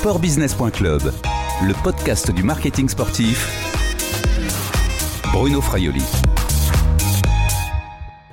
[0.00, 1.12] Sportbusiness.club,
[1.62, 3.46] le podcast du marketing sportif.
[5.30, 6.02] Bruno Fraioli.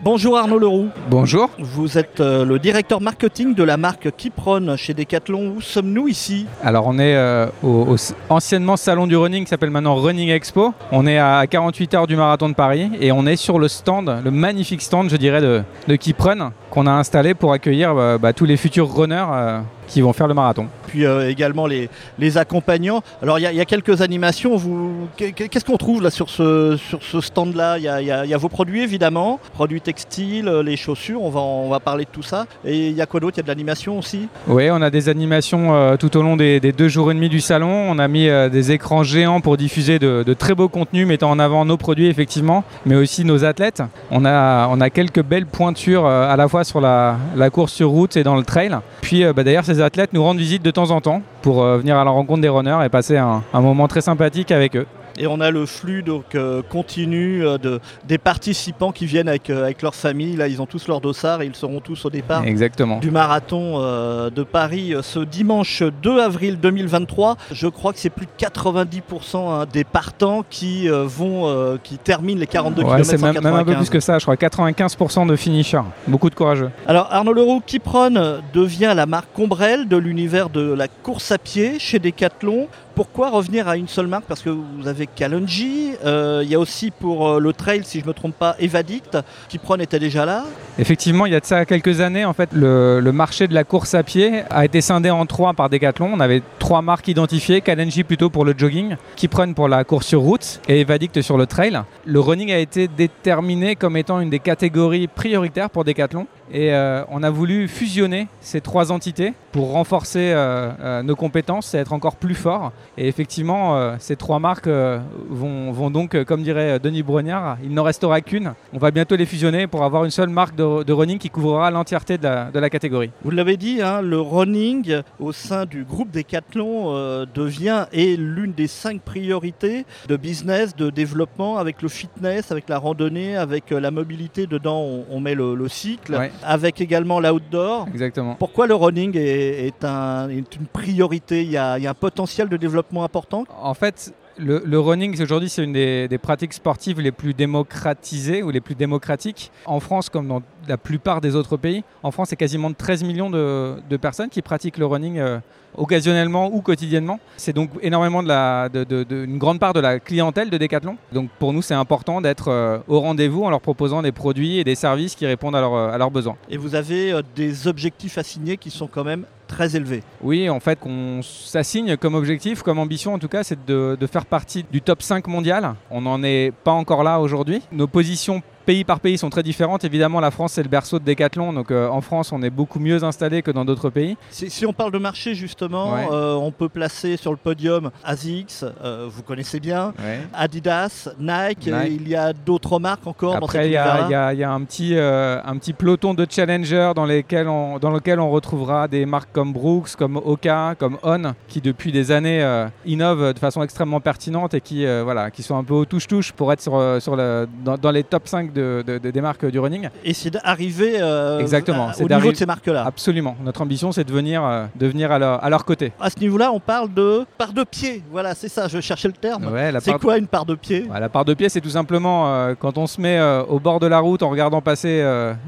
[0.02, 0.88] Bonjour Arnaud Leroux.
[1.10, 1.50] Bonjour.
[1.60, 5.56] Vous êtes euh, le directeur marketing de la marque Kipron chez Decathlon.
[5.58, 6.46] Où sommes-nous ici?
[6.64, 7.98] Alors on est euh, au,
[8.30, 10.74] anciennement salon du running qui s'appelle maintenant Running Expo.
[10.94, 14.22] On est à 48 heures du marathon de Paris et on est sur le stand,
[14.24, 18.32] le magnifique stand je dirais de, de Kiprun qu'on a installé pour accueillir euh, bah,
[18.32, 20.68] tous les futurs runners euh, qui vont faire le marathon.
[20.88, 23.02] Puis euh, également les, les accompagnants.
[23.22, 24.56] Alors il y, a- il y a quelques animations.
[24.56, 27.78] Vous, qu'est-ce qu'on trouve là sur ce, sur ce stand-là?
[27.78, 31.22] Il y, a- y y vos produits évidemment, produits textiles, euh, les chaussures.
[31.24, 32.46] On va, on va parler de tout ça.
[32.66, 33.38] Et il y a quoi d'autre?
[33.38, 34.28] Il y a de l'animation aussi?
[34.48, 37.30] Oui, on a des animations euh, tout au long des, des deux jours et demi
[37.30, 37.70] du salon.
[37.90, 41.30] On a mis euh, des écrans géants pour diffuser de, de très beaux contenus mettant
[41.32, 43.82] en avant nos produits effectivement, mais aussi nos athlètes.
[44.12, 47.90] On a, on a quelques belles pointures à la fois sur la, la course sur
[47.90, 48.76] route et dans le trail.
[49.02, 51.98] Puis bah, d'ailleurs ces athlètes nous rendent visite de temps en temps pour euh, venir
[51.98, 54.86] à la rencontre des runners et passer un moment très sympathique avec eux.
[55.18, 59.50] Et on a le flux donc euh, continu euh, de, des participants qui viennent avec,
[59.50, 60.36] euh, avec leur famille.
[60.36, 62.44] Là, ils ont tous leur dossard et ils seront tous au départ.
[62.46, 63.00] Exactement.
[63.00, 67.38] du marathon de Paris ce dimanche 2 avril 2023.
[67.52, 72.48] Je crois que c'est plus de 90% hein, des partants qui vont, qui terminent les
[72.48, 75.36] 42 Ouais, km c'est même, même un peu plus que ça, je crois 95% de
[75.36, 75.82] finishers.
[76.08, 76.70] Beaucoup de courageux.
[76.88, 81.80] Alors Arnaud Leroux, Kipron devient la marque ombrelle de l'univers de la course à pied
[81.80, 82.68] chez Decathlon.
[82.98, 84.24] Pourquoi revenir à une seule marque?
[84.24, 88.00] Parce que vous avez Kalonji, euh, il y a aussi pour euh, le trail, si
[88.00, 89.20] je ne me trompe pas, Evadict.
[89.50, 90.46] Kipron était déjà là.
[90.80, 93.94] Effectivement, il y a de ça quelques années, en fait, le, marché de la course
[93.94, 96.10] à pied a été scindé en trois par Decathlon.
[96.12, 100.22] On avait trois marques identifiées, Kalenji plutôt pour le jogging, Kipron pour la course sur
[100.22, 101.80] route et Evadict sur le trail.
[102.04, 106.26] Le running a été déterminé comme étant une des catégories prioritaires pour Decathlon.
[106.52, 111.74] Et euh, on a voulu fusionner ces trois entités pour renforcer euh, euh, nos compétences
[111.74, 112.72] et être encore plus forts.
[112.98, 118.22] Et effectivement, ces trois marques vont, vont donc, comme dirait Denis Brognard, il n'en restera
[118.22, 118.54] qu'une.
[118.74, 121.70] On va bientôt les fusionner pour avoir une seule marque de, de running qui couvrira
[121.70, 123.12] l'entièreté de la, de la catégorie.
[123.24, 128.68] Vous l'avez dit, hein, le running au sein du groupe Decathlon devient et l'une des
[128.68, 134.48] cinq priorités de business, de développement avec le fitness, avec la randonnée, avec la mobilité.
[134.48, 136.32] Dedans, on, on met le, le cycle, Ouais.
[136.44, 137.88] Avec également l'outdoor.
[137.88, 138.36] Exactement.
[138.36, 141.44] Pourquoi le running est, est un- est une priorité?
[141.44, 143.46] Il y, a, il y a un potentiel de développement important?
[143.62, 148.62] En fait, le, running aujourd'hui, c'est une des, pratiques sportives les plus démocratisées ou les
[148.62, 149.52] plus démocratiques.
[149.66, 153.30] En France, comme dans la plupart des autres pays, en France, c'est quasiment 13 millions
[153.30, 155.40] de, personnes qui pratiquent le running euh,
[155.76, 157.20] occasionnellement ou quotidiennement.
[157.38, 160.98] C'est donc énormément de la, de, de- une grande part de la clientèle de Decathlon.
[161.12, 164.64] Donc pour nous, c'est important d'être euh, au rendez-vous en leur proposant des produits et
[164.64, 166.36] des services qui répondent à, leurs- à leurs besoins.
[166.50, 170.04] Et vous avez euh, des objectifs assignés qui sont quand même très élevés.
[170.22, 174.08] Oui, en fait, qu'on s'assigne comme objectif, comme ambition en tout cas, c'est de, de
[174.08, 175.76] faire partie du top 5 mondial.
[175.90, 177.62] On n'en est pas encore là aujourd'hui.
[177.72, 179.86] Nos positions pays par pays sont très différentes.
[179.86, 181.54] Évidemment, la France, c'est le berceau de Decathlon.
[181.54, 184.18] Donc euh, en France, on est beaucoup mieux installé que dans d'autres pays.
[184.30, 186.06] Si, si on parle de marché justement, Ouais.
[186.12, 189.94] euh, on peut placer sur le podium ASICS, euh, vous connaissez bien,
[190.34, 191.68] Adidas, Nike, Nike.
[191.86, 194.34] et il y a d'autres marques encore Après, il y, a- univers-là il y a-
[194.34, 198.20] il y a un petit, un petit peloton de challengers dans, lesquels on, dans lequel
[198.20, 202.44] on retrouvera des marques comme Brooks, comme Oka, comme On, qui depuis des années
[202.86, 206.52] innovent de façon extrêmement pertinente et qui, voilà, qui sont un peu au touche-touche pour
[206.52, 209.60] être sur, sur le, dans, dans les top 5 de, de- de- des marques du
[209.60, 209.90] running.
[210.04, 212.84] Et c'est d'arriver euh, Exactement, au niveau de ces marques-là.
[212.86, 213.36] Absolument.
[213.44, 215.92] Notre ambition, c'est de venir, euh, de venir à, leur, à leur côté.
[216.00, 218.04] À ce niveau-là, on parle de part de pied.
[218.12, 219.46] Voilà, c'est ça, je cherchais le terme.
[219.52, 220.88] Ouais, c'est part- quoi une part de pied?
[220.92, 223.80] Ouais, la part de pied, c'est tout simplement euh, quand on se met au bord
[223.80, 225.04] de la route en regardant passer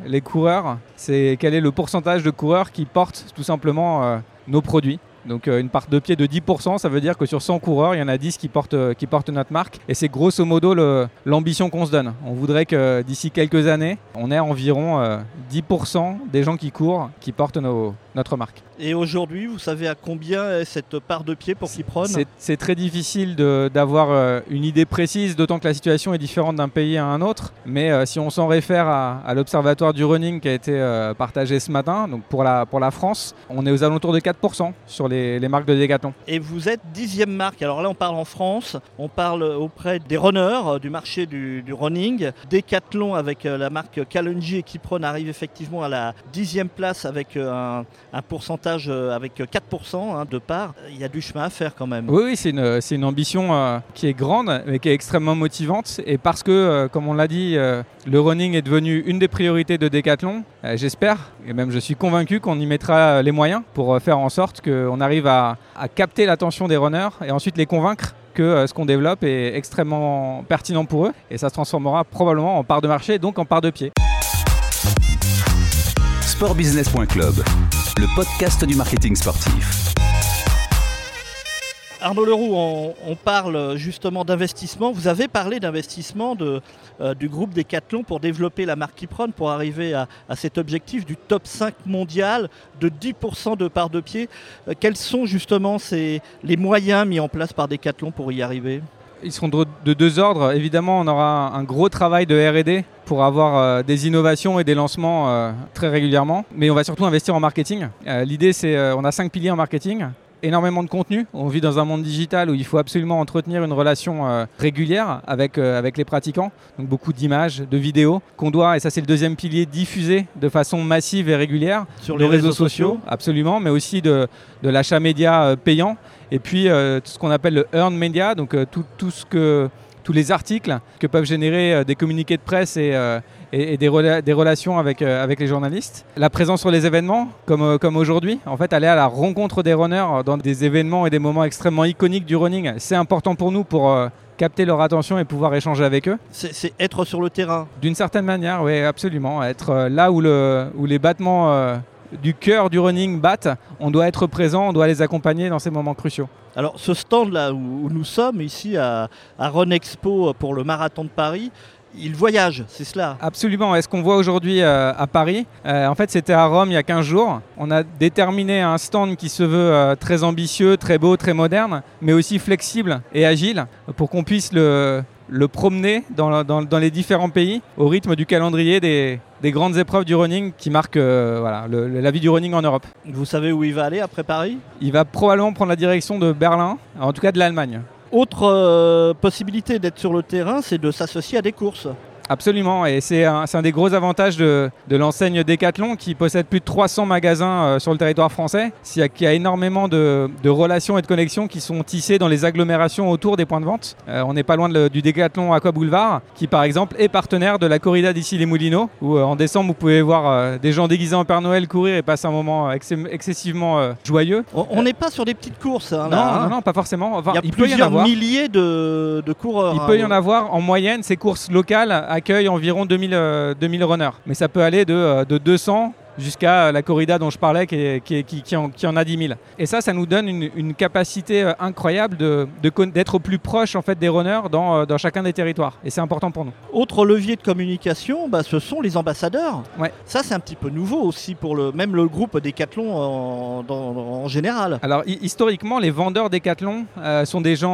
[0.06, 5.00] les coureurs, c'est quel est le pourcentage de coureurs qui portent tout simplement nos produits.
[5.26, 7.96] Donc euh, une part de pied de 10%, ça veut dire que sur 100 coureurs,
[7.96, 9.80] il y en a 10 qui portent, euh, qui portent notre marque.
[9.88, 10.74] Et c'est grosso modo
[11.26, 12.14] l'ambition qu'on se donne.
[12.26, 15.18] On voudrait que d'ici quelques années, on ait environ euh,
[15.52, 18.62] 10% des gens qui courent qui portent nos- notre marque.
[18.80, 22.06] Et aujourd'hui, vous savez à combien est cette part de pied pour Kipron
[22.38, 26.70] C'est- très difficile d'avoir euh, une idée précise, d'autant que la situation est différente d'un
[26.70, 27.54] pays à un autre.
[27.66, 31.14] Mais euh, si on s'en réfère à, à l'Observatoire du running qui a été euh,
[31.14, 34.72] partagé ce matin, donc pour la, pour la France, on est aux alentours de 4%
[34.88, 36.14] sur les, les marques de Decathlon.
[36.28, 37.62] Et vous êtes dixième marque.
[37.62, 41.74] Alors là, on parle en France, on parle auprès des runners du marché du, du
[41.74, 42.32] running.
[42.50, 47.86] Decathlon avec la marque Kalonji et Kipron arrive effectivement à la dixième place avec un,
[48.14, 50.74] un pourcentage euh, avec 4% hein, de part.
[50.90, 52.10] Il y a du chemin à faire quand même.
[52.10, 56.02] Oui, oui c'est une, une, ambition euh, qui est grande, mais qui est extrêmement motivante.
[56.06, 59.78] Et parce que, euh, comme on l'a dit, le running est devenu une des priorités
[59.78, 60.44] de Decathlon,
[60.76, 64.62] j'espère, et même je suis convaincu qu'on y mettra les moyens pour faire en sorte
[64.62, 68.86] qu'on arrive à, à capter l'attention des runners et ensuite les convaincre que ce qu'on
[68.86, 73.20] développe est extrêmement pertinent pour eux et ça se transformera probablement en part de marché,
[73.20, 73.92] donc en part de pied.
[76.22, 77.44] Sportbusiness.club,
[78.00, 79.94] le podcast du marketing sportif.
[82.00, 84.94] Arnaud Leroux, on, parle justement d'investissement.
[84.94, 89.94] Vous avez parlé d'investissement euh, du groupe Decathlon pour développer la marque Kipron, pour arriver
[89.94, 92.50] à, cet objectif du top 5 mondial
[92.80, 94.30] de 10% de part de pied.
[94.70, 98.82] Euh, quels sont justement les moyens mis en place par Decathlon pour y arriver?
[99.24, 100.54] Ils seront de deux ordres.
[100.54, 104.76] Évidemment, on aura un gros travail de RD pour avoir euh, des innovations et des
[104.76, 106.46] lancements euh, très régulièrement.
[106.56, 107.88] Mais on va surtout investir en marketing.
[108.06, 110.06] Euh, l'idée, c'est on a cinq piliers en marketing
[110.42, 111.26] énormément de contenu.
[111.34, 115.58] On vit dans un monde digital où il faut absolument entretenir une relation régulière avec,
[115.58, 116.54] avec les pratiquants.
[116.78, 120.48] Donc beaucoup d'images, de vidéos qu'on doit, et ça c'est le deuxième pilier, diffuser de
[120.48, 124.30] façon massive et régulière sur les, réseaux, sociaux, Absolument, mais aussi de,
[124.64, 125.98] de l'achat média payant
[126.32, 129.26] et puis euh, tout ce qu'on appelle le earned media, donc euh, tout, tout, ce
[129.26, 129.70] que,
[130.04, 132.96] tous les articles que peuvent générer euh, des communiqués de presse et,
[133.52, 136.06] et, des, des, relations avec, avec les journalistes.
[136.18, 139.74] La présence sur les événements, comme, comme aujourd'hui, en fait, aller à la rencontre des
[139.74, 143.64] runners dans des événements et des moments extrêmement iconiques du running, c'est important pour nous
[143.64, 143.96] pour
[144.38, 146.18] capter leur attention et pouvoir échanger avec eux.
[146.32, 147.68] C'est être sur le terrain.
[147.82, 149.44] D'une certaine manière, oui, absolument.
[149.44, 151.82] Être là où, le, où les battements
[152.22, 155.70] du cœur du running bat, on doit être présent, on doit les accompagner dans ces
[155.70, 156.28] moments cruciaux.
[156.56, 161.04] Alors ce stand là où, nous sommes ici à, à Run Expo pour le marathon
[161.04, 161.52] de Paris,
[161.98, 163.18] il voyage, c'est cela?
[163.22, 163.76] Absolument.
[163.76, 166.74] est ce qu'on voit aujourd'hui euh, à Paris, euh, en fait, c'était à Rome il
[166.74, 167.42] y a 15 jours.
[167.58, 171.82] On a déterminé un stand qui se veut euh, très ambitieux, très beau, très moderne,
[172.02, 173.66] mais aussi flexible et agile
[173.96, 178.80] pour qu'on puisse le, le promener dans, dans, les différents pays au rythme du calendrier
[178.80, 182.62] des, des grandes épreuves du running qui marquent euh, voilà, la vie du running en
[182.62, 182.86] Europe.
[183.06, 184.58] Vous savez où il va aller après Paris?
[184.82, 187.82] Il va probablement prendre la direction de Berlin, en tout cas de l'Allemagne.
[188.12, 191.88] Autre euh, possibilité d'être sur le terrain, c'est de s'associer à des courses.
[192.32, 197.08] Absolument, et c'est un, des gros avantages de, l'enseigne Decathlon qui possède plus de 300
[197.08, 201.60] magasins euh, sur le territoire français, qui a, énormément de, relations et de connexions qui
[201.60, 203.98] sont tissées dans les agglomérations autour des points de vente.
[204.08, 207.66] Euh, on n'est pas loin du Decathlon Aqua Boulevard, qui par exemple est partenaire de
[207.66, 211.16] la corrida d'ici les Moulineaux, où euh, en décembre vous pouvez voir des gens déguisés
[211.16, 214.46] en Père Noël courir et passer un moment excessivement joyeux.
[214.54, 215.94] On n'est pas sur des petites courses.
[215.94, 216.44] Hein, non, hein.
[216.44, 217.24] non, non, pas forcément.
[217.26, 219.74] il, y a plusieurs milliers de, coureurs.
[219.74, 220.08] Il peut y hein.
[220.08, 223.10] en avoir en moyenne, ces courses locales accueille environ 2000,
[223.60, 224.10] 2000 euh, runners.
[224.28, 228.02] Mais ça peut aller de, euh, de 200 jusqu'à la corrida dont je parlais qui,
[228.02, 229.34] qui, qui, en, qui, en, a 10 000.
[229.58, 233.82] Et ça, ça nous donne une, capacité euh, incroyable d'être de, au plus proche en
[233.82, 235.78] fait, des runners dans, euh, dans chacun des territoires.
[235.84, 236.54] Et c'est important pour nous.
[236.72, 239.64] Autre levier de communication, bah, ce sont les ambassadeurs.
[239.78, 239.92] Ouais.
[240.06, 244.28] Ça, c'est un petit peu nouveau aussi pour le, même le groupe Decathlon en, en
[244.28, 244.80] général.
[244.82, 247.70] Alors, historiquement, les vendeurs Decathlon euh, sont des gens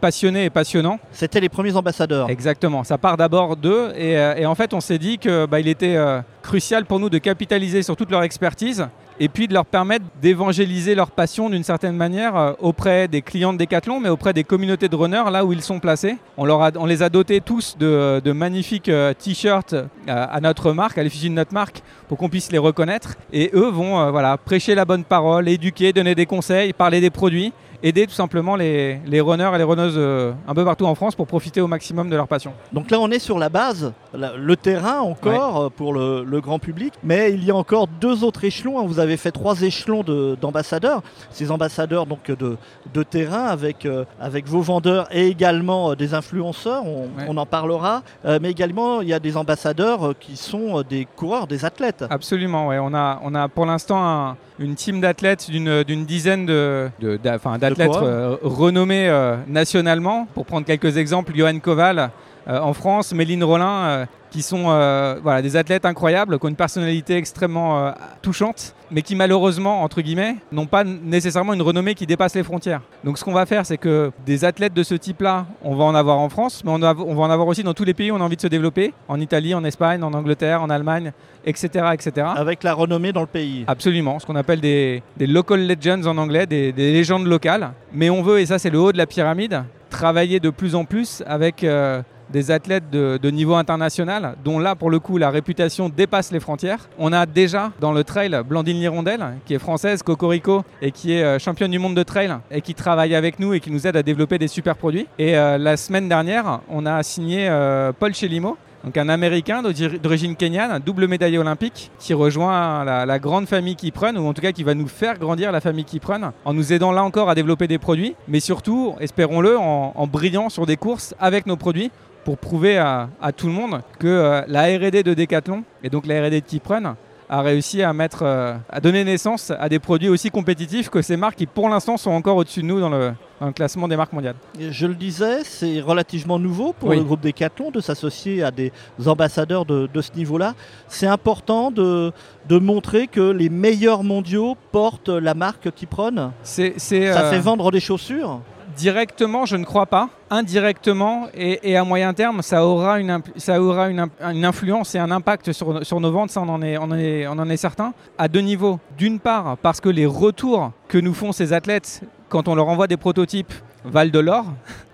[0.00, 0.98] passionnés et passionnants.
[1.12, 2.30] C'était les premiers ambassadeurs.
[2.30, 2.84] Exactement.
[2.84, 3.92] Ça part d'abord d'eux.
[3.96, 5.96] Et, et, en fait, on s'est dit qu'il bah, était
[6.42, 8.86] crucial pour nous de capitaliser sur toute leur expertise
[9.18, 13.52] et puis de leur permettre d'évangéliser leur passion d'une certaine manière euh, auprès des clients
[13.52, 16.16] de Decathlon, mais auprès des communautés de runners là où ils sont placés.
[16.36, 21.02] On, les a dotés tous de, de magnifiques euh, t-shirts euh, à notre marque, à
[21.02, 23.14] l'effigie de notre marque, pour qu'on puisse les reconnaître.
[23.32, 27.52] Et eux vont voilà, prêcher la bonne parole, éduquer, donner des conseils, parler des produits
[27.86, 31.26] aider tout simplement les, les runners et les runneuses un peu partout en France pour
[31.26, 32.52] profiter au maximum de leur passion.
[32.72, 36.94] Donc là, on est sur la base, le terrain encore pour le, le, grand public,
[37.02, 38.84] mais il y a encore deux autres échelons.
[38.86, 40.02] Vous avez fait trois échelons
[40.40, 41.02] d'ambassadeurs.
[41.30, 42.56] Ces ambassadeurs donc de,
[42.92, 48.02] de terrain avec, euh, avec vos vendeurs et également euh, des influenceurs, on, en parlera.
[48.24, 52.04] Euh, mais également, il y a des ambassadeurs qui sont des coureurs, des athlètes.
[52.10, 52.78] Absolument, ouais.
[52.80, 59.10] on, a, on a pour l'instant une team d'athlètes d'une dizaine d'athlètes de, de, renommés
[59.46, 60.26] nationalement.
[60.34, 62.10] Pour prendre quelques exemples, Johan Koval
[62.46, 67.16] en France, Méline Rollin qui sont euh, voilà, des athlètes incroyables, qui ont une personnalité
[67.16, 72.34] extrêmement euh, touchante, mais qui malheureusement, entre guillemets, n'ont pas nécessairement une renommée qui dépasse
[72.34, 72.82] les frontières.
[73.02, 75.94] Donc ce qu'on va faire, c'est que des athlètes de ce type-là, on va en
[75.94, 78.20] avoir en France, mais on, va en avoir aussi dans tous les pays où on
[78.20, 81.12] a envie de se développer, en Italie, en Espagne, en Angleterre, en Allemagne,
[81.46, 81.86] etc.
[81.94, 82.26] etc.
[82.36, 83.64] Avec la renommée dans le pays.
[83.66, 87.72] Absolument, ce qu'on appelle des, local legends en anglais, des, légendes locales.
[87.92, 90.84] Mais on veut, et ça c'est le haut de la pyramide, travailler de plus en
[90.84, 91.64] plus avec...
[91.64, 96.40] Euh, des athlètes de, niveau international, dont là, pour le coup, la réputation dépasse les
[96.40, 96.88] frontières.
[96.98, 101.22] On a déjà dans le trail Blandine Lirondelle, qui est française, Cocorico, et qui est
[101.22, 103.96] euh, championne du monde de trail, et qui travaille avec nous et qui nous aide
[103.96, 105.06] à développer des super produits.
[105.18, 108.56] Et euh, la semaine dernière, on a signé euh, Paul Chelimo,
[108.86, 114.28] donc un Américain d'origine kenyane, double médaillé olympique, qui rejoint la, grande famille Kipron, ou
[114.28, 117.02] en tout cas qui va nous faire grandir la famille Kipron, en nous aidant là
[117.02, 121.56] encore à développer des produits, mais surtout, espérons-le, en, brillant sur des courses avec nos
[121.56, 121.90] produits
[122.26, 126.20] pour prouver à, tout le monde que euh, la R&D de Decathlon, et donc la
[126.20, 126.96] R&D de Kipron,
[127.28, 131.16] a réussi à mettre, euh, à donner naissance à des produits aussi compétitifs que ces
[131.16, 133.12] marques qui pour l'instant sont encore au-dessus de nous dans le,
[133.54, 134.34] classement des marques mondiales.
[134.58, 138.72] Je le disais, c'est relativement nouveau pour le groupe Decathlon de s'associer à des
[139.06, 140.54] ambassadeurs de, ce niveau-là.
[140.88, 142.10] C'est important de,
[142.48, 146.32] de, montrer que les meilleurs mondiaux portent la marque Kipron.
[146.42, 148.40] C'est, Ça euh, fait vendre des chaussures
[148.76, 150.10] Directement, je ne crois pas.
[150.28, 154.08] Indirectement et, à moyen terme, ça aura une, ça aura une,
[154.44, 157.94] influence et un impact sur, nos ventes, ça on en, est, on en est certain.
[158.18, 158.78] À deux niveaux.
[158.98, 162.86] D'une part, parce que les retours que nous font ces athlètes quand on leur envoie
[162.86, 163.52] des prototypes
[163.84, 164.44] valent de l'or.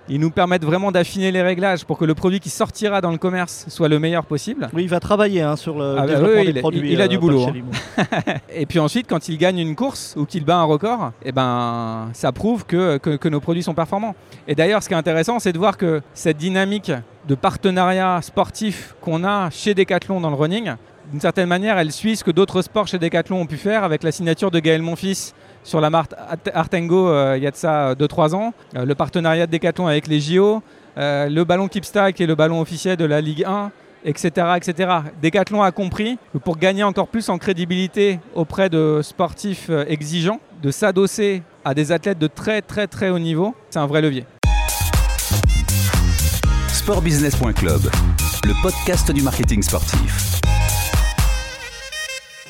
[0.09, 3.19] Ils nous permettent vraiment d'affiner les réglages pour que le produit qui sortira dans le
[3.19, 4.69] commerce soit le meilleur possible.
[4.73, 6.93] Oui, il va travailler hein, sur le ah bah développement des produits.
[6.93, 7.47] Il, a du euh, boulot.
[7.47, 8.05] Hein.
[8.55, 12.11] et puis ensuite, quand il gagne une course ou qu'il bat un record, eh ben,
[12.13, 14.15] ça prouve que, que, nos produits sont performants.
[14.49, 16.93] Et d'ailleurs, ce qui est intéressant, c'est de voir que cette dynamique
[17.29, 20.73] de partenariat sportif qu'on a chez Decathlon dans le running,
[21.11, 24.03] d'une certaine manière, elle suit ce que d'autres sports chez Decathlon ont pu faire avec
[24.03, 25.33] la signature de Gaël Monfils
[25.65, 26.13] sur la marque
[26.53, 30.07] Artengo euh, il y a de ça 2-3 ans, euh, le partenariat de Decathlon avec
[30.07, 30.63] les JO,
[30.99, 33.71] euh, le ballon Kipstack qui est le ballon officiel de la Ligue 1,
[34.05, 34.91] etc., etc.
[35.23, 40.71] Decathlon a compris que pour gagner encore plus en crédibilité auprès de sportifs exigeants, de
[40.71, 44.25] s'adosser à des athlètes de très très très haut niveau, c'est un vrai levier.
[46.69, 47.83] Sportbusiness.club,
[48.45, 50.41] le podcast du marketing sportif.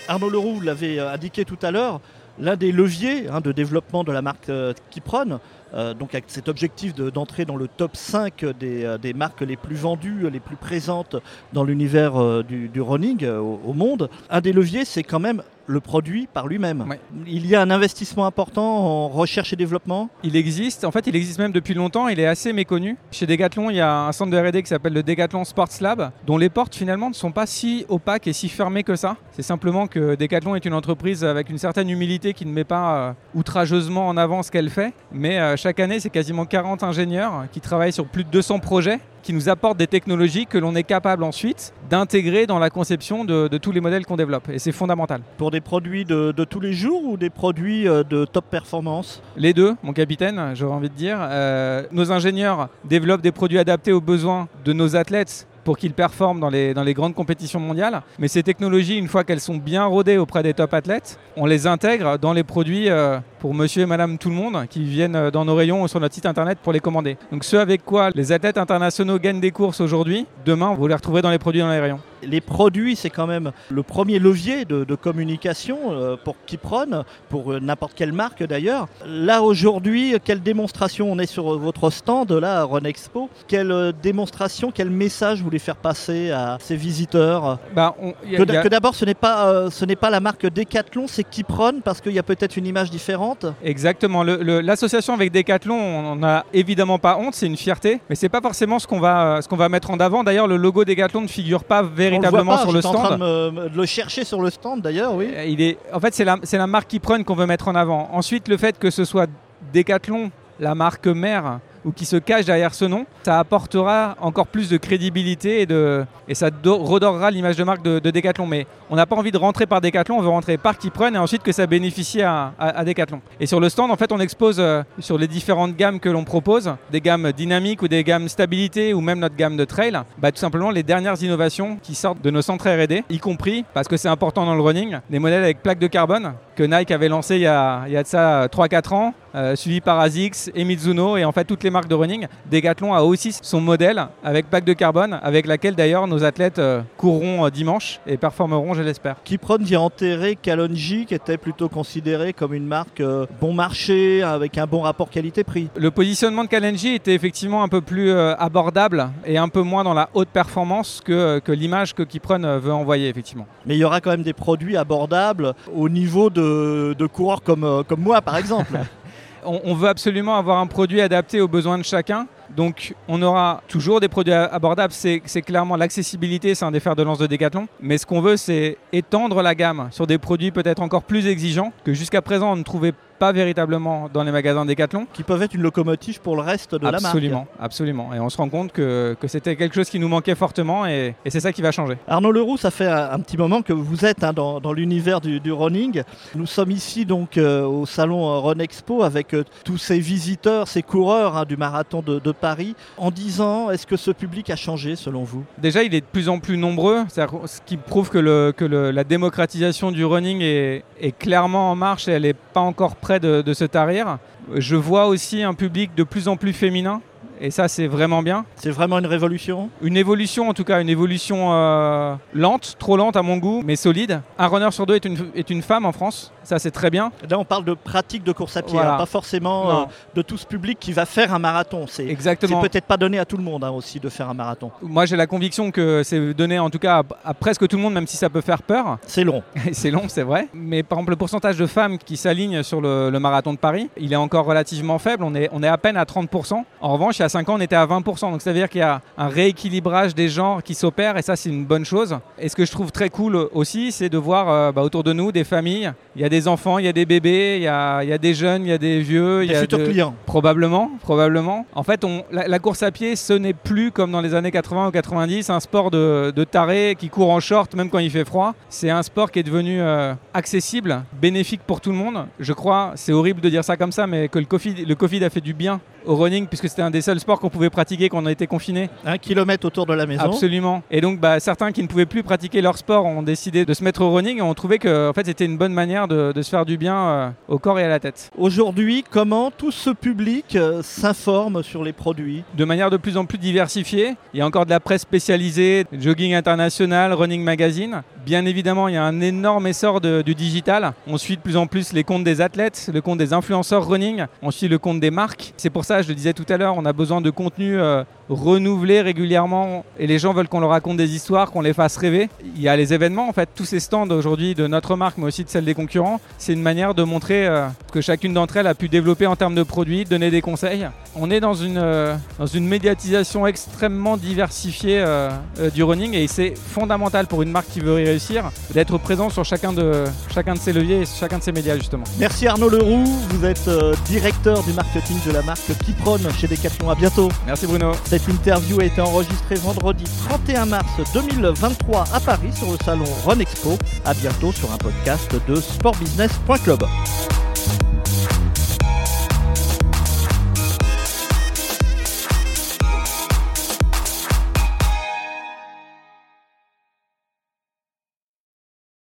[0.09, 2.01] Arnaud Leroux, vous l'avez indiqué tout à l'heure,
[2.39, 5.41] l'un des leviers hein, de développement de la marque euh, Kipron,
[5.75, 9.77] euh, donc avec cet objectif d'entrer dans le top 5 euh, des, marques les plus
[9.77, 11.17] vendues, les plus présentes
[11.53, 16.47] dans l'univers du, running au, monde, un des leviers c'est quand même le produit par
[16.47, 16.85] lui-même.
[17.27, 21.17] Il y a un investissement important en recherche et développement Il existe, en fait il
[21.17, 22.97] existe même depuis longtemps, il est assez méconnu.
[23.11, 26.11] Chez Decathlon, il y a un centre de R&D qui s'appelle le Decathlon Sports Lab,
[26.27, 29.17] dont les portes finalement ne sont pas si opaques et si fermées que ça.
[29.33, 32.97] C'est simplement que Decathlon est une entreprise avec une certaine humilité qui ne met pas
[32.97, 37.47] euh, outrageusement en avant ce qu'elle fait, mais euh, chaque année c'est quasiment 40 ingénieurs
[37.53, 40.83] qui travaillent sur plus de 200 projets qui nous apportent des technologies que l'on est
[40.83, 44.49] capable ensuite d'intégrer dans la conception de, tous les modèles qu'on développe.
[44.49, 45.23] Et c'est fondamental.
[45.37, 49.23] Pour des produits de, tous les jours ou des produits euh, de top performance?
[49.37, 51.19] Les deux, mon capitaine, j'aurais envie de dire.
[51.21, 56.41] Euh, nos ingénieurs développent des produits adaptés aux besoins de nos athlètes pour qu'ils performent
[56.41, 58.03] dans les, grandes compétitions mondiales.
[58.19, 61.67] Mais ces technologies, une fois qu'elles sont bien rodées auprès des top athlètes, on les
[61.67, 65.31] intègre dans les produits euh, pour monsieur et madame tout le monde qui viennent euh,
[65.31, 67.17] dans nos rayons ou sur notre site internet pour les commander.
[67.31, 71.23] Donc ce avec quoi les athlètes internationaux gagnent des courses aujourd'hui, demain vous les retrouverez
[71.23, 74.95] dans les produits dans les rayons les produits, c'est quand même le premier levier de,
[74.95, 78.89] communication euh, pour Kipron, pour euh, n'importe quelle marque d'ailleurs.
[79.07, 83.31] Là aujourd'hui, quelle démonstration on est sur votre stand, là, à Expo?
[83.49, 87.59] Quelle euh, démonstration, quel message vous voulez faire passer à ces visiteurs?
[87.75, 92.01] Bah, Que, d'abord, ce n'est pas, ce n'est pas la marque Decathlon, c'est Kipron, parce
[92.01, 93.47] qu'il y a peut-être une image différente?
[93.65, 94.23] Exactement.
[94.23, 98.79] L'association avec Decathlon, on n'a évidemment pas honte, c'est une fierté, mais c'est pas forcément
[98.79, 100.23] ce qu'on va, ce qu'on va mettre en avant.
[100.23, 102.97] D'ailleurs, le logo Decathlon ne figure pas véritablement véritablement sur le stand.
[102.97, 105.33] en train de, le chercher sur le stand d'ailleurs, oui.
[105.47, 108.09] Il est, en fait, c'est la, la marque qui prenne qu'on veut mettre en avant.
[108.13, 109.29] Ensuite, le fait que ce soit
[109.73, 114.69] Decathlon, la marque mère, ou qui se cache derrière ce nom, ça apportera encore plus
[114.69, 118.47] de crédibilité et, de, et ça redorera l'image de marque de, Decathlon.
[118.47, 121.19] Mais on n'a pas envie de rentrer par Decathlon, on veut rentrer par Kipron et
[121.19, 123.21] ensuite que ça bénéficie à, à, Decathlon.
[123.41, 126.25] Et sur le stand, en fait, on expose euh, sur les différentes gammes que l'on
[126.25, 130.33] propose, des gammes dynamiques ou des gammes stabilité ou même notre gamme de trail, bah,
[130.33, 133.97] tout simplement les dernières innovations qui sortent de nos centres R&D, y compris, parce que
[133.97, 137.37] c'est important dans le running, des modèles avec plaques de carbone que Nike avait lancé
[137.37, 140.65] il y a, il y a de ça 3-4 ans, euh, suivi par ASICS et
[140.65, 142.27] Mizuno et en fait toutes les marques de running.
[142.51, 146.83] Decathlon a aussi son modèle avec plaque de carbone avec laquelle d'ailleurs nos athlètes euh,
[146.99, 149.17] courront euh, dimanche et performeront je l'espère.
[149.25, 153.03] Kipron vient enterrer Kalonji qui était plutôt considéré comme une marque
[153.41, 155.69] bon marché avec un bon rapport qualité-prix.
[155.77, 159.95] Le positionnement de Kalonji était effectivement un peu plus abordable et un peu moins dans
[159.95, 163.47] la haute performance que, que l'image que Kipron veut envoyer effectivement.
[163.67, 167.85] Mais il y aura quand même des produits abordables au niveau de, de coureurs comme,
[167.89, 168.79] comme moi par exemple.
[169.45, 172.27] on, veut absolument avoir un produit adapté aux besoins de chacun.
[172.57, 177.03] Donc on aura toujours des produits abordables, c'est clairement l'accessibilité, c'est un des fers de
[177.03, 177.67] lance de Decathlon.
[177.81, 181.73] Mais ce qu'on veut, c'est étendre la gamme sur des produits peut-être encore plus exigeants
[181.85, 182.93] que jusqu'à présent on ne trouvait
[183.23, 185.07] pas véritablement dans les magasins Decathlon.
[185.13, 187.05] Qui peuvent être une locomotive pour le reste de la marque.
[187.05, 188.13] Absolument, absolument.
[188.13, 191.15] Et on se rend compte que, que c'était quelque chose qui nous manquait fortement et,
[191.25, 191.99] et c'est ça qui va changer.
[192.09, 195.39] Arnaud Leroux, ça fait un, petit moment que vous êtes hein, dans, dans l'univers du,
[195.39, 196.03] du, running.
[196.35, 200.67] Nous sommes ici donc euh, au salon euh, Run Expo avec euh, tous ces visiteurs,
[200.67, 202.75] ces coureurs hein, du marathon de, de, Paris.
[202.99, 205.45] En 10 ans, est-ce que ce public a changé selon vous?
[205.59, 208.91] Déjà, il est de plus en plus nombreux, ce qui prouve que, le, que le,
[208.91, 213.12] la démocratisation du running est, est clairement en marche et elle n'est pas encore prête
[213.19, 214.19] de, se tarir.
[214.55, 217.01] Je vois aussi un public de plus en plus féminin.
[217.45, 218.45] Et ça, c'est vraiment bien.
[218.55, 223.17] C'est vraiment une révolution Une évolution, en tout cas, une évolution euh, lente, trop lente
[223.17, 224.21] à mon goût, mais solide.
[224.39, 227.13] Un runner sur deux est une, est une femme en France ça c'est très bien.
[227.29, 229.85] Là on parle de pratique de course à pied, hein, pas forcément euh,
[230.15, 231.87] de tout ce public qui va faire un marathon.
[231.89, 234.71] C'est peut-être pas donné à tout le monde hein, aussi de faire un marathon.
[234.83, 237.95] Moi j'ai la conviction que c'est donné en tout cas à, presque tout le monde,
[237.95, 238.99] même si ça peut faire peur.
[239.07, 239.43] C'est long.
[239.73, 240.49] c'est long, c'est vrai.
[240.55, 244.13] Mais par exemple le pourcentage de femmes qui s'alignent sur le, marathon de Paris, il
[244.13, 245.23] est encore relativement faible.
[245.23, 246.65] On est, on est à peine à 30%.
[246.81, 248.31] En revanche, il y a 5 ans on était à 20%.
[248.31, 251.35] Donc ça veut dire qu'il y a un rééquilibrage des genres qui s'opère et ça
[251.35, 252.19] c'est une bonne chose.
[252.39, 255.13] Et ce que je trouve très cool aussi, c'est de voir euh, bah, autour de
[255.13, 255.93] nous des familles.
[256.15, 258.13] Il y a des enfants, il y a des bébés, il y a, il y
[258.13, 259.45] a des jeunes, il y a des vieux.
[259.45, 260.15] il y a futurs clients.
[260.27, 261.67] Probablement, probablement.
[261.75, 264.89] En fait, on, la, course à pied, ce n'est plus comme dans les années 80
[264.89, 268.25] ou 90, un sport de, de taré qui court en short même quand il fait
[268.25, 268.55] froid.
[268.69, 272.27] C'est un sport qui est devenu euh, accessible, bénéfique pour tout le monde.
[272.39, 275.25] Je crois, c'est horrible de dire ça comme ça, mais que le Covid, le COVID
[275.25, 278.09] a fait du bien au running puisque c'était un des seuls sports qu'on pouvait pratiquer
[278.09, 278.91] quand on était confiné.
[279.05, 280.23] Un kilomètre autour de la maison.
[280.25, 280.83] Absolument.
[280.91, 283.85] Et donc bah, certains qui ne pouvaient plus pratiquer leur sport ont décidé de se
[283.85, 286.43] mettre au running et ont trouvé que en fait, c'était une bonne manière de, de
[286.43, 288.31] se faire du bien euh, au corps et à la tête.
[288.37, 292.45] Aujourd'hui, comment tout ce public euh, s'informe sur les produits?
[292.55, 294.15] De manière de plus en plus diversifiée.
[294.35, 298.03] Il y a encore de la presse spécialisée, Jogging International, Running Magazine.
[298.25, 300.93] Bien évidemment, il y a un énorme essor de, du digital.
[301.09, 304.27] On suit de plus en plus les comptes des athlètes, le compte des influenceurs running,
[304.43, 305.53] on suit le compte des marques.
[305.57, 308.05] C'est pour ça, je le disais tout à l'heure, on a besoin de contenu euh,
[308.29, 312.29] renouvelé régulièrement et les gens veulent qu'on leur raconte des histoires, qu'on les fasse rêver.
[312.57, 315.27] Il y a les événements, en fait, tous ces stands aujourd'hui de notre marque, mais
[315.27, 316.21] aussi de celle des concurrents.
[316.39, 319.55] C'est une manière de montrer euh, que chacune d'entre elles a pu développer en termes
[319.55, 320.89] de produits, donner des conseils.
[321.15, 325.31] On est dans une, euh, dans une médiatisation extrêmement diversifiée euh,
[325.75, 329.73] du running et c'est fondamental pour une marque qui veut réussir d'être présent sur chacun
[329.73, 332.05] de, chacun de ses leviers et chacun de ses médias justement.
[332.19, 333.69] Merci Arnaud Leroux, vous êtes
[334.07, 336.91] directeur du marketing de la marque Kipron chez Decathlon.
[336.91, 337.29] À bientôt.
[337.47, 337.93] Merci Bruno.
[338.05, 343.39] Cette interview a été enregistrée vendredi 31 mars 2023 à Paris sur le salon Run
[343.41, 343.79] Expo.
[344.05, 346.85] À bientôt sur un podcast de sportbusiness.club.